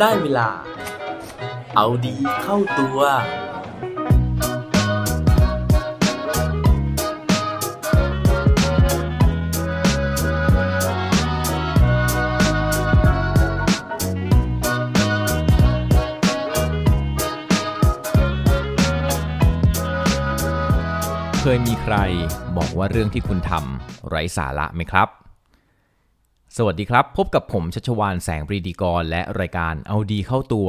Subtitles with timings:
[0.00, 0.48] ได้เวลา
[1.76, 2.98] เอาดีเข้าตัว
[21.40, 21.96] เคยมีใคร
[22.56, 25.08] บอกว่าเรื่องที่คุณทำไร้สาระไหมครับ
[26.56, 30.68] สวัสดีครับ พบกับผมชัชวานแสงปรีดีกร และรายการเอาดีเข้าตัว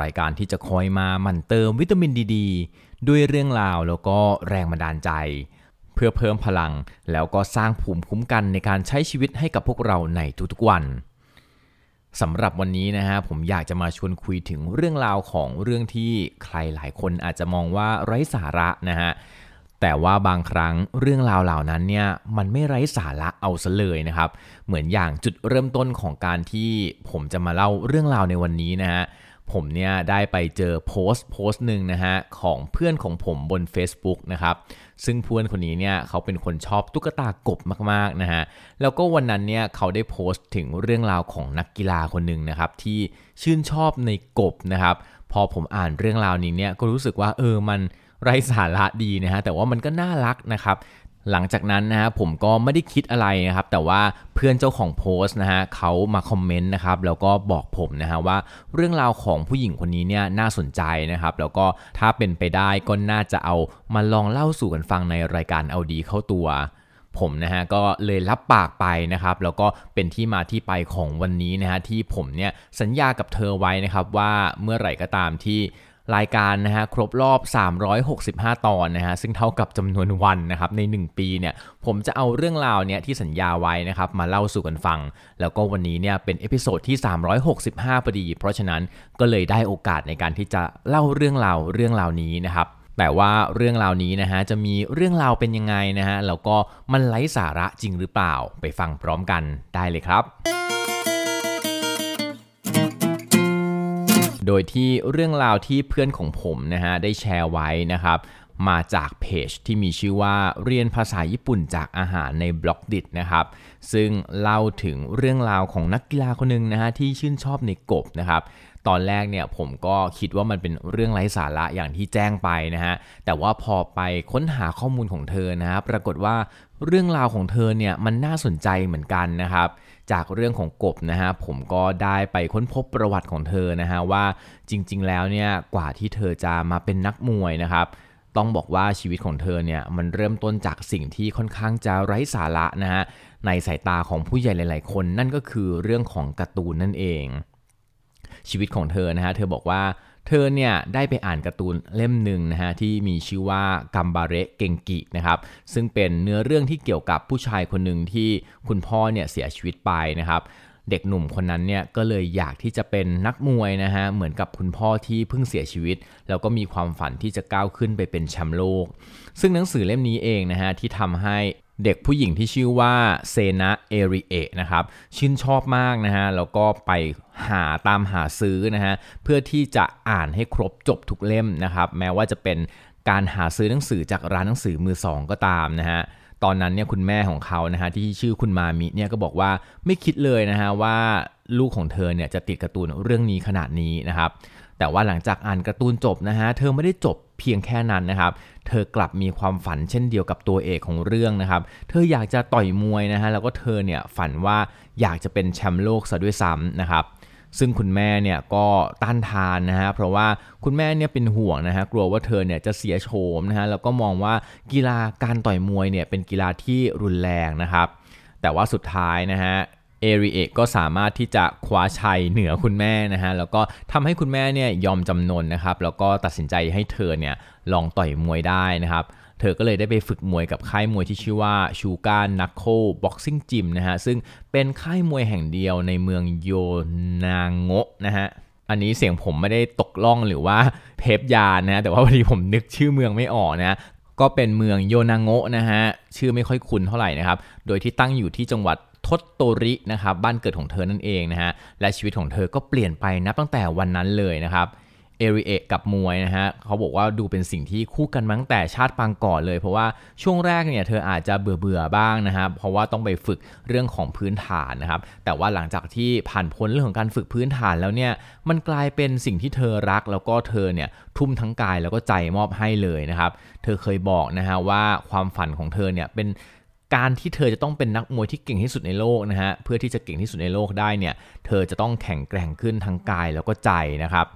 [0.00, 2.36] รายการที่จะคอยมาหมั่นเติมวิตามินดีด
[3.08, 5.10] ด้วยเรื่องราวแล้วก็แรงบันดาลใจ
[5.94, 6.72] เพื่อเพิ่มพลัง
[7.12, 10.20] แล้วก็สร้างภูมิคุ้มกันในการใช้ชีวิตให้กับพวกเราใน
[10.52, 10.84] ทุกๆวัน
[12.20, 16.12] สำหรับวันนี้นะฮะผมอยากจะมาชวนคุยถึงเรื่องราวของเรื่องที่
[16.44, 19.10] ใครหลายคนอาจจะมองว่าไร้สาระนะฮะ
[19.82, 24.30] แต่ว่าบางครั้งเรื่องราวเหล่านั้นเนี่ยมันไม่ไร้สาระเอาซะเลยนะครับ
[24.66, 26.70] เหมือนอย่างจุดเริ่มต้นของการที่
[27.10, 29.02] ผมจะมาเล่าเรื่องราวในวันนี้นะฮะ
[29.52, 34.56] ผมเนี่ยได้ไปเจอโพสต์โพสต์หนึ่งนะฮะของเพื่อนของผมบน Facebook นะครับ
[35.04, 37.58] ซึ่งเพื่อนคนนี้เนี่ยเขาเป็นคนชอบตุ๊กตากบ
[37.92, 38.42] มากๆนะฮะ
[38.80, 42.98] แล้วก็วันนั้นเนี่ยเขาได้โพสต์ถึงเรื่องราวของนักกีฬาคนหนึ่งนะครับที่
[43.42, 44.96] ชื่นชอบในกบนะครับ
[45.32, 47.80] พอผมอ่านเรื่องราวนี้เนี่ยก็รู้สึกว่าเออมัน
[48.22, 50.78] ไร้สาระดีนะฮะแต่ว่ามันก็น่ารักนะครับ
[51.30, 54.00] หลังจากนั้นนะฮะผมก็ไม่ได้คิดอะไรนะครับ แต่ว่า
[54.34, 58.36] เพื่อนเจ้าของโพสต์นะฮะเขามาคอมเมนต์นะครับแล้วก็บอกผมนะฮะว่า
[58.74, 61.66] เรื่องราวของผู้หญิงคนนี้เนี่ยน่าสนใจนะครับ แล้วก็
[61.98, 63.56] ถ้าเป็นไปได้ก็น่าจะเอา
[63.94, 66.46] มาลองเล่าสู่กันฟังในรายการเอาดีเข้าตัว
[67.18, 74.32] ผมนะฮะก็เลยรับปากไปนะครับ แล้วก็เป็นที่มาที่ไปของวันนี้นะฮะที่ผมเนี่ยสัญญากับเธอไว้นะครับว่า
[74.62, 75.60] เมื่อไหร่ก็ตามที่
[76.16, 77.40] รายการนะฮะครบรอบ
[78.02, 81.54] 365 ตอนนะฮะซึ่งเท่ากับจำนวนวันนะครับใน 1 ปีเนี่ย
[81.84, 85.00] ผมจะเอาเรื่องราวเนี้ยที่สัญญาไว้นะครับมาเล่าสู่กันฟัง
[85.40, 86.96] แล้วก็วันนี้เนี่ยเป็น episode ที่
[87.50, 88.82] 365พอดี เพราะฉะนั้น
[89.20, 96.56] ก็เลยได้โอกาสในการที่จะเล่าเรื่องราวเรื่องราวนี้นะครับแต่ว่าเรื่องราวนี้นะฮะจะมีเรื่องราวเป็นยังไงนะฮะแล้วก็
[96.92, 99.42] มันไร้สาระจริงหรือเปล่าไปฟังพร้อมกัน
[99.74, 100.24] ได้เลยครับ
[104.46, 108.18] โดยที่เรื่องราวที่เพื่อนของผมนะฮะได้แชร์ไว้นะครับ
[108.68, 113.44] มาจากเพจที่มีชื่อว่าเรียนภาษาญี่ปุ่นจากอาหารในบล็อกดินะครับ
[113.92, 114.10] ซึ่ง
[114.40, 118.42] เล่าถึงเรื่องราวของนักกีฬาคนหนึ่งนะฮะที่ชื่นชอบในกบนะครับ
[118.88, 122.94] ตอนแรกเนี่ยผมก็คิดว่ามันเป็นเรื่องไร้สาระอย่างที่แจ้งไปนะฮะ
[123.24, 124.00] แต่ว่าพอไป
[124.32, 126.36] ค้นหาข้อมูลของเธอนะฮะปรากฏว่า
[126.86, 129.68] เรื่องราวของเธอเนี่ยมันน่าสนใจเหมือนกันนะครับ
[130.12, 134.24] จากเรื่องของกบนะฮะผมก็ได้ไปค้นพบประวัติของเธอนะฮะว่า
[134.70, 137.86] จริง ๆ แล้วเนี่ยกว่าที่เธอจะมาเป็นนักมวยนะครับ
[138.36, 143.02] ต้องบอกว่าชีวิตของเธอเนี่ยมันเริ่มต้นจากสิ่งที่ค่อนข้างจะไร้สาระนะฮะ
[143.46, 147.26] ในสายตาของผู้ใหญ่หลาย ๆ คนนั่นก็คือเรื่องของการ์ตูนนั่นเอง
[148.48, 149.82] ชีวิตของเธอนะฮะเธอบอกว่า
[150.26, 155.38] เธอเนี่ยได้ไปอ่านการ์ตูนเล่มหนึ่งนะฮะที่มีชื่อว่ากัมบาเระเกงกินะครับ
[155.72, 158.28] ซึ่งเป็นเนื้อเรื่องที่เกี่ยวกับผู้ชายคนหนึ่งที่
[158.68, 159.90] คุณพ่อเนี่ยเสียชีวิตไป
[160.20, 160.42] นะครับ
[160.90, 165.96] เด็กหนุ่มคนนั้นเนี่ยก็เลยอยากที่จะเป็นนักมวยนะฮะเหมือนกับคุณพ่อที่เพิ่งเสียชีวิต
[166.28, 168.86] แล้วก็มีความฝันที่จะก้าวขึ้นไปเป็นแชมป์โลก
[169.40, 171.38] ซึ่งหนังสือเล่มนี้เองนะฮะที่ทำให้
[171.84, 172.94] เด็กผู้หญิงที่ชื่อว่า
[173.30, 174.84] เซนะเอริเอะนะครับ
[175.16, 176.92] ชื่นชอบมากนะฮะแล้วก็ไป
[177.48, 182.58] หาตามหาซื้อนะฮะเพื่อที่จะอ่านให้ครบจบทุกเล่มนะครับแม้ว่าจะเป็น
[183.08, 186.00] การหาซื้อหนังสือจากร้านหนังสือมือสองก็ตามนะฮะ
[186.44, 189.50] ตอนนั้นเนี่ยคุณแม่ของเขานะฮะที่ชื่อคุณมามิเนี่ยก็บอกว่า
[189.86, 190.96] ไม่คิดเลยนะฮะว่า
[191.58, 194.30] ลูกของเธอเนี่ยจะติดการ์ตูนเรื่องนี้ขนาดนี้นะครับ
[194.78, 198.32] แต่ว่าหลังจากอ่านการ์ตูนจบนะฮะเธอไม่ได้จบเพียงแค่นั้นนะครับ
[198.66, 204.58] เธอกลับมีความฝันเช่นเดียวกับตัวเอกของเรื่องนะครับเธออยากจะต่อยมวยนะฮะแล้วก็เธอเนี่ยฝันว่า
[205.00, 207.04] อยากจะเป็นแชมป์โลกซะด้วยซ้ำนะครับ
[207.58, 208.66] ซึ่งคุณแม่เนี่ยก็
[209.02, 210.26] ต้านทานนะฮะเพราะว่า
[210.64, 213.08] คุณแม่เนี่ยเป็นห่วงนะฮะกลัวว่าเธอเนี่ยจะเสียโฉ
[213.38, 214.34] มนะฮะแล้วก็มองว่า
[214.72, 217.88] กีฬาการต่อยมวยเนี่ยเป็นกีฬาที่รุนแรงนะครับ
[218.42, 219.56] แต่ว่าสุดท้ายนะฮะ
[220.02, 223.60] เอริเอกก็สามารถที่จะคว้าชัยเหนือคุณแม่นะฮะแล้วก็
[223.92, 227.34] ทำให้คุณแม่เนี่ยยอมจำนนนะครับแล้วก็ตัดสินใจให้เธอเนี่ย
[227.72, 229.04] ลองต่อยมวยได้นะครับ
[229.40, 232.64] เธอก็เลยได้ไปฝึกมวยกับค่ายมวยที่ชื่อว่าชูการนักโค
[233.04, 234.18] boxing gym นะฮะซึ่ง
[234.52, 236.50] เป็นค่ายมวยแห่งเดียวในเมืองโย
[237.26, 238.26] นาโกะนะฮะ
[238.70, 240.58] อันนี้เสียงผมไม่ได้ตกล่องหรือว่า
[240.98, 243.76] เทปยานนะแต่ว่าพอดีผมนึกชื่อเมืองไม่ออกนะ
[244.20, 245.82] ก็เป็นเมืองโยนาโกะนะฮะ
[246.16, 248.76] ชื่อไม่ค่อยคุ้นเท่าไหร่นะครับโดยที่ตั้งอยู่ที่จังหวัด
[249.12, 254.68] ทตโตรินะครับบ้านเกิดของเธอนั่นเองนะฮะและชีวิตของเธอก็เปลี่ยนไปนับตั้งแต่วันนั้นเลยนะครับ
[255.18, 259.86] เอเอริเอะกับมวยนะฮะเขาบอกว่าดูเป็นสิ่งที่คู่กันมาตั้งแต่ชาติปางก่อนเลย เพราะว่า
[260.22, 263.38] ช่วงแรกเนี่ยเธออาจจะเบื่อเบื่อบ้างนะครับเพราะว่าต้องไปฝึก
[263.68, 268.12] เรื่องของพื้นฐานนะครับแต่ว่าหลังจากที่ผ่านพ้นเรื่องของการฝึกพื้นฐานแล้วเนี่ย
[268.48, 270.88] มันกลายเป็นสิ่งที่เธอรัก แล้วก็เธอเนี่ย
[271.18, 273.30] ทุ่มทั้งกายแล้วก็ใจมอบให้เลยนะครับ
[273.62, 276.28] เธอเคยบอกนะฮะว่าความฝันของเธอเนี่ยเป็น
[276.94, 281.14] การที่เธอจะต้องเป็นนักมวยที่เก่งที่สุดในโลกนะฮะเพื่อที่จะเก่งที่สุดในโลกได้เนี่ย
[281.46, 283.70] เธอจะต้องแข็งแกร่งขึ้นทั้งกายแล้วก็ใจ
[284.02, 284.26] นะครับ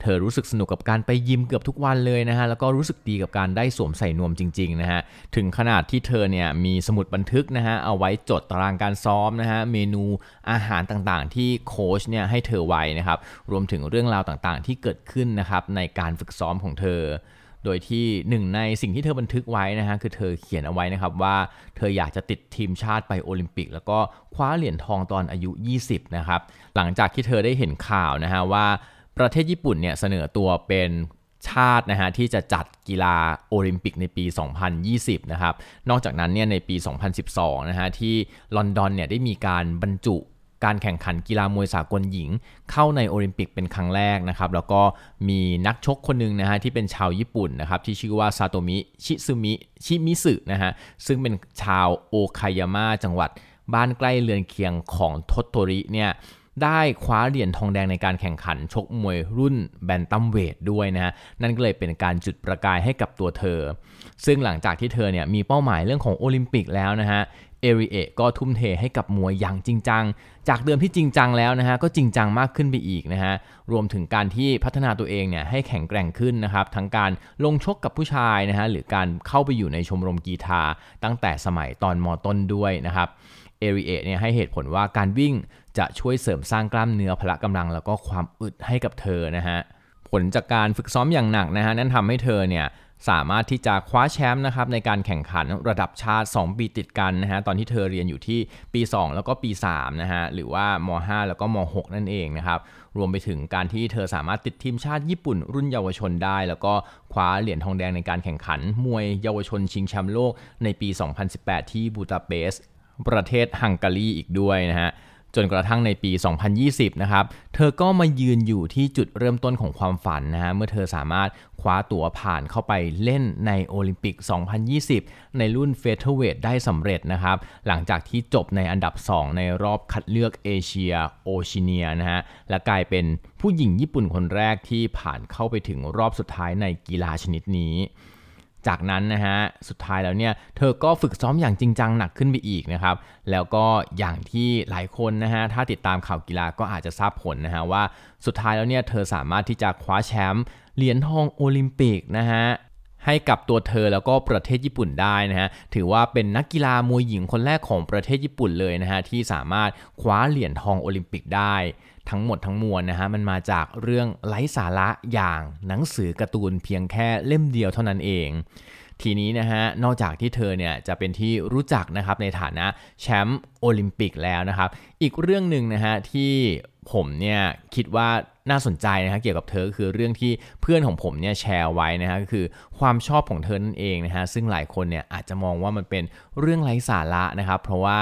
[0.00, 5.00] เธอรู้สึกสนุกกับการไปยิมเกือบทุกวันเลยนะฮะแล้วก็รู้สึกดีกับการได้สวมใส่นวมจริงๆนะฮะ
[5.36, 10.04] ถึงขนาดที่เธอเนี่ยมีสมุดบันทึกนะฮะเอาไว้จดตารางการซ้อมนะฮะเมนู
[10.50, 13.18] อาหารต่างๆ ที่โค้ชเนี่ยให้เธอไว้นะครับ
[13.50, 17.00] รวมถึงเรื่องราวต่างๆ ที่เกิดขึ้นนะครับในการฝึกซ้อมของเธอ
[17.64, 21.36] โดยที่หนึ่งในสิ่งที่เธอบันทึกไว้นะฮะคือเธอเขียนเอาไว้นะครับว่า
[21.76, 23.98] เธออยากจะติดทีมชาติไปโอลิมปิก แล้วก็
[24.34, 25.50] คว้าเหรียญทองตอนอายุ
[25.82, 26.40] 20 นะครับ
[26.76, 28.66] หลังจากที่เธอได้เห็นข่าวนะฮะว่า
[29.18, 30.90] ประเทศญี่ปุ่นเนี่ยเสนอตัวเป็น
[31.48, 33.16] ชาตินะฮะที่จะจัดกีฬา
[33.48, 34.24] โอลิมปิกในปี
[34.78, 35.54] 2020 นะครับ
[35.90, 36.76] นอกจากนั้นเนี่ยในปี
[37.22, 38.14] 2012 นะฮะที่
[38.56, 40.16] ลอนดอนเนี่ยได้มีการบรรจุ
[40.64, 42.30] การแข่งขันกีฬามวยสากลหญิง
[42.70, 44.82] เข้าในโอลิมปิกเป็นครั้งแรกนะครับ แล้วก็
[45.28, 49.52] มีนักชกคนหนึ่งนะฮะที่เป็นชาวญี่ปุ่นนะครับที่ชื่อว่าซาโตมิชิซึมิ
[49.84, 50.72] ชิมิสึนะฮะ
[51.06, 53.30] ซึ่งเป็นชาวโอคายาม่าจังหวัด
[53.74, 56.10] บ้านใกล้เรือนเคียงของทตโตริเนี่ย
[56.62, 61.12] ได้คว้าเหรียญทองแดงในการแข่งขันชกมวยรุ่นแบนตัมเวทด้วยนะฮะ
[61.42, 63.60] นั่นก็เลยเป็นการจุดประกายให้กับตัวเธอ
[64.26, 67.22] ซึ่งหลังจากที่เธอเนี่ยมีเป้าหมายเรื่องของโอลิมปิกแล้วนะฮะ
[67.62, 70.04] เอริเอก็ทุ่มเทให้กับมวยอย่างจริงจัง
[70.48, 73.34] จากเดิมที่จริงจังแล้วนะฮะก็จริงจังมากขึ้นไปอีกนะฮะ
[73.72, 77.10] รวมถึงการที่พัฒนาตัวเองเนี่ยให้แข็งแกร่งขึ้นนะครับ ทั้งการ
[77.44, 80.62] ลงชกกับผู้ชายนะฮะหรือการเข้าไปอยู่ในชมรมกีฬา
[81.04, 83.08] ตั้งแต่สมัยตอนมอต้นด้วยนะครับ
[83.64, 85.34] เอริเอเนี่ยให้เหตุผลว่าการวิ่ง
[85.78, 89.58] จะช่วยเสริมสร้างกล้ามเนื้อพละกำลังแล้วก็ความอึดให้กับเธอนะฮะ
[90.10, 92.66] ผลจากการฝึกซ้อมอย่างหนักนะฮะนั่นทำให้เธอเนี่ย
[93.08, 98.40] สามารถที่จะคว้าแชมป์นะครับในการแข่งขันระดับชาติ 2 ปีติดกันนะฮะตอนที่เธอเรียนอยู่ที่
[98.74, 102.60] ปี 2 แล้วก็ปี3นะฮะหรือว่าม5แล้วก็ม6นั่นเองนะครับ
[102.96, 106.72] รวมไปถึงการที่เธอสามารถติดทีมชาติญี่ปุ่นรุ่นเยาวชนได้ แล้วก็
[107.12, 110.32] คว้าเหรียญทองแดงในการแข่งขัน มวยเยาวชนชิงแชมป์โลก
[110.64, 110.88] ในปี
[111.30, 112.62] 2018 ที่บูดาเปสต์
[113.08, 114.92] ประเทศฮังการีอีกด้วยนะฮะ
[115.36, 116.12] จนกระทั่งในปี
[116.56, 117.24] 2020 นะครับ
[117.54, 121.28] เธอก็มายืนอยู่ที่จุดเริ่มต้นของความฝันนะฮะ เมื่อเธอสามารถ
[121.60, 124.16] คว้าตั๋วผ่านเข้าไปเล่นในโอลิมปิก
[124.76, 127.36] 2020 ในรุ่นเฟเธอร์เวทได้สำเร็จนะครับ
[127.66, 130.94] หลังจากที่จบในอันดับ 2 ในรอบคัดเลือกเอเชีย
[131.24, 132.20] โอชิเนียนะฮะ
[132.50, 133.04] และกลายเป็น
[133.40, 137.74] ผู้หญิงญี่ปุ่นคนแรกที่ผ่านเข้าไปถึงรอบสุดท้ายในกีฬาชนิดนี้
[138.68, 139.36] จากนั้นนะฮะ
[139.68, 142.96] สุดท้ายแล้วเนี่ยเธอก็ฝึกซ้อมอย่างจริงจังหนักขึ้นไปอีกนะครับ
[143.30, 143.64] แล้วก็
[143.98, 147.82] อย่างที่หลายคนนะฮะถ้าติดตามข่าวกีฬาก็อาจจะทราบผลนะฮะว่า
[148.26, 150.44] สุดท้ายแล้วเนี่ยเธอสามารถที่จะคว้าแชมป์
[150.76, 152.44] เหรียญทองโอลิมปิกนะฮะ
[153.06, 159.70] ให้กับตัวเธอแล้วก็ประเทศญี่ปุ่นได้นะฮะถือว่าเป็นนักกีฬามวยหญิงคนแรกของประเทศญี่ปุ่นเลยนะฮะที่สามารถ
[160.00, 161.56] คว้าเหรียญทองโอลิมปิกได้
[162.10, 168.30] ทั้งหมดทั้งมวลนะฮะมันมาจากเรื่องไร้สาระอย่างหนังสือการ์ตูนเพียงแค่เล่มเดียวเท่านั้นเอง
[169.02, 172.66] ทีนี้นะฮะนอกจากที่เธอเนี่ยจะเป็นที่รู้จักนะครับในฐานะ
[173.00, 174.68] แชมป์โอลิมปิกแล้วนะครับ
[175.02, 176.32] อีกเรื่องหนึ่งนะฮะที่
[176.92, 177.40] ผมเนี่ย
[177.74, 178.08] คิดว่า
[178.50, 180.32] น่าสนใจนะฮะเกี่ยวกับเธอคือเรื่องที่
[180.62, 182.44] เพื่อนของผมเนี่ยแชร์ไว้นะฮะก็คือ
[182.78, 186.04] ความชอบของเธอนั่นเองนะฮะซึ่งหลายคนเนี่ยอาจจะมองว่ามันเป็น
[186.40, 187.98] เรื่องไร้สาระนะครับ เพราะว่า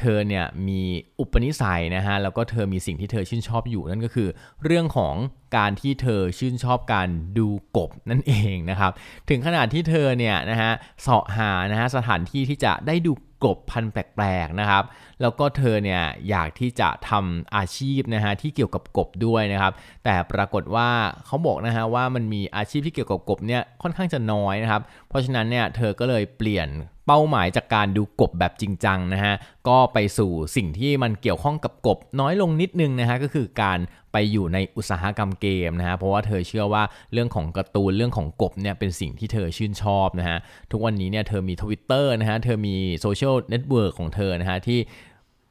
[0.00, 0.82] เธอเนี่ยมี
[1.20, 4.28] อุปนิสัยนะฮะแล้วก็เธอมีสิ่งที่เธอชื่นชอบอยู่นั่นก็คือ
[4.64, 5.14] เรื่องของ
[5.56, 8.92] การที่เธอชื่นชอบการดูกบนั่นเองนะครับ
[9.28, 10.70] ถึงขนาดที่เธอเนี่ยนะฮะ
[11.02, 13.12] เสาะหานะฮะสถานที่ที่จะได้ดู
[13.46, 14.84] กบพันแปลกๆนะครับ
[15.20, 19.72] แล้วก็เธอเนี่ยอยากที่จะทำอาชีพนะฮะที่เกี่ยวกับกบด้วยนะครับ
[20.04, 20.88] แต่ปรากฏว่า
[21.26, 26.68] เขาบอกนะฮะว่ามันมีอาชีพที่เกี่ยวกับกบเนี่ยค่อนข้างจะน้อยนะครับ เพราะฉะนั้นเนี่ยเธอก็เลยเปลี่ยน
[27.06, 29.34] เป้าหมายจากการดูกบแบบจริงจังนะฮะ
[29.68, 33.78] ก็ไปสู่สิ่งที่มันเกี่ยวข้องกับกบน้อยลงนิดนึงนะฮะ ก็คือการ
[34.18, 36.82] ไปอยู่ในอุตสาหกรรมเกมนะฮะเพราะว่าเธอเชื่อว่า
[37.12, 40.38] เรื่องของการ์ตูนเรื่องของกบเนี่ยเป็นสิ่งที่เธอชื่นชอบนะฮะ
[40.72, 44.78] ทุกวันนี้เนี่ยเธอมีทวิตเตอร์นะฮะเธอมีโซเชียลเน็ตเวิร์กของเธอนะฮะที่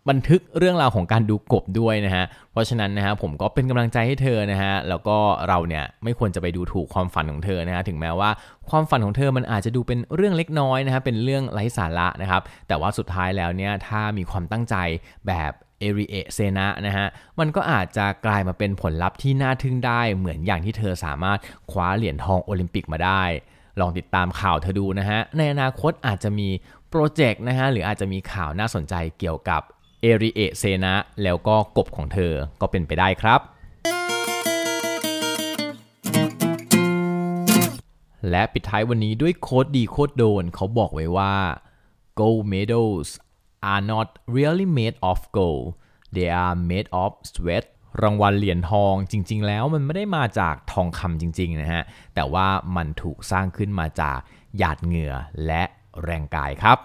[0.10, 5.17] บันทึกเรื่องราวของการดูกบด้วยนะฮะ เพราะฉะนั้นนะฮะผมก็เป็นกำลังใจให้เธอนะฮะ แล้วก็
[5.48, 8.29] เราเนี่ยไม่ควรจะไปดูถูกความฝันของเธอนะฮะ ถึงแม้ว่า
[8.69, 14.75] ความฝันของเธอมันอาจจะดูเป็นเรื่องเล็กน้อยนะฮะ เป็นเรื่องไร้สาระนะครับ แต่ว่าสุดท้ายแล้วเนี่ยถ้ามีความตั้งใจ
[15.27, 17.08] แบบ เอริเอเซนะนะฮะ
[17.39, 21.39] มันก็อาจจะกลายมาเป็นผลลัพธ์ที่น่าทึ่งได้เหมือนอย่างที่เธอสามารถ
[21.72, 23.24] คว้าเหรียญทองโอลิมปิกมาได้
[23.79, 26.50] ลองติดตามข่าวเธอดูนะฮะ ในอนาคตอาจจะมี
[26.89, 29.62] โปรเจกต์นะฮะ หรืออาจจะมีข่าวน่าสนใจเกี่ยวกับ
[30.01, 33.39] เอริเอเซนะแล้วก็กบของเธอก็เป็นไปได้ครับ
[38.29, 41.34] และปิดท้ายวันนี้ด้วยโค้ดดีโค้ดโดนเขาบอกไว้ว่า
[42.20, 43.10] gold medals
[43.72, 45.65] are not really made of gold
[46.15, 47.65] they are made of sweat
[48.01, 51.84] รางวัลเหรียญทองจริง ๆ แล้วมันไม่ได้มาจากทองคำจริง ๆ นะฮะ
[52.15, 54.19] แต่ว่ามันถูกสร้างขึ้นมาจาก
[54.57, 55.13] หยาดเหงื่อ
[55.45, 55.63] และ
[56.03, 56.77] แรงกายครับ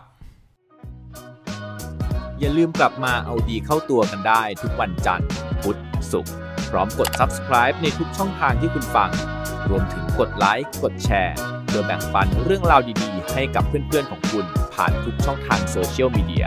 [2.39, 5.29] อย่าลืมกลับมาเอาดีเข้าตัวกันได้ทุกวันจันทร์
[5.63, 5.79] พุธ
[6.13, 6.35] ศุกร์
[6.71, 9.11] พร้อมกด subscribe ในทุกช่องทางที่คุณฟัง
[9.69, 14.45] รวมถึงกดไลค์ กดแชร์ เพื่อแบ่งปันเรื่องราวดี ๆ ให้กับเพื่อน ๆ ของคุณ
[14.75, 16.47] ผ่านทุกช่องทางโซเชียลมีเดีย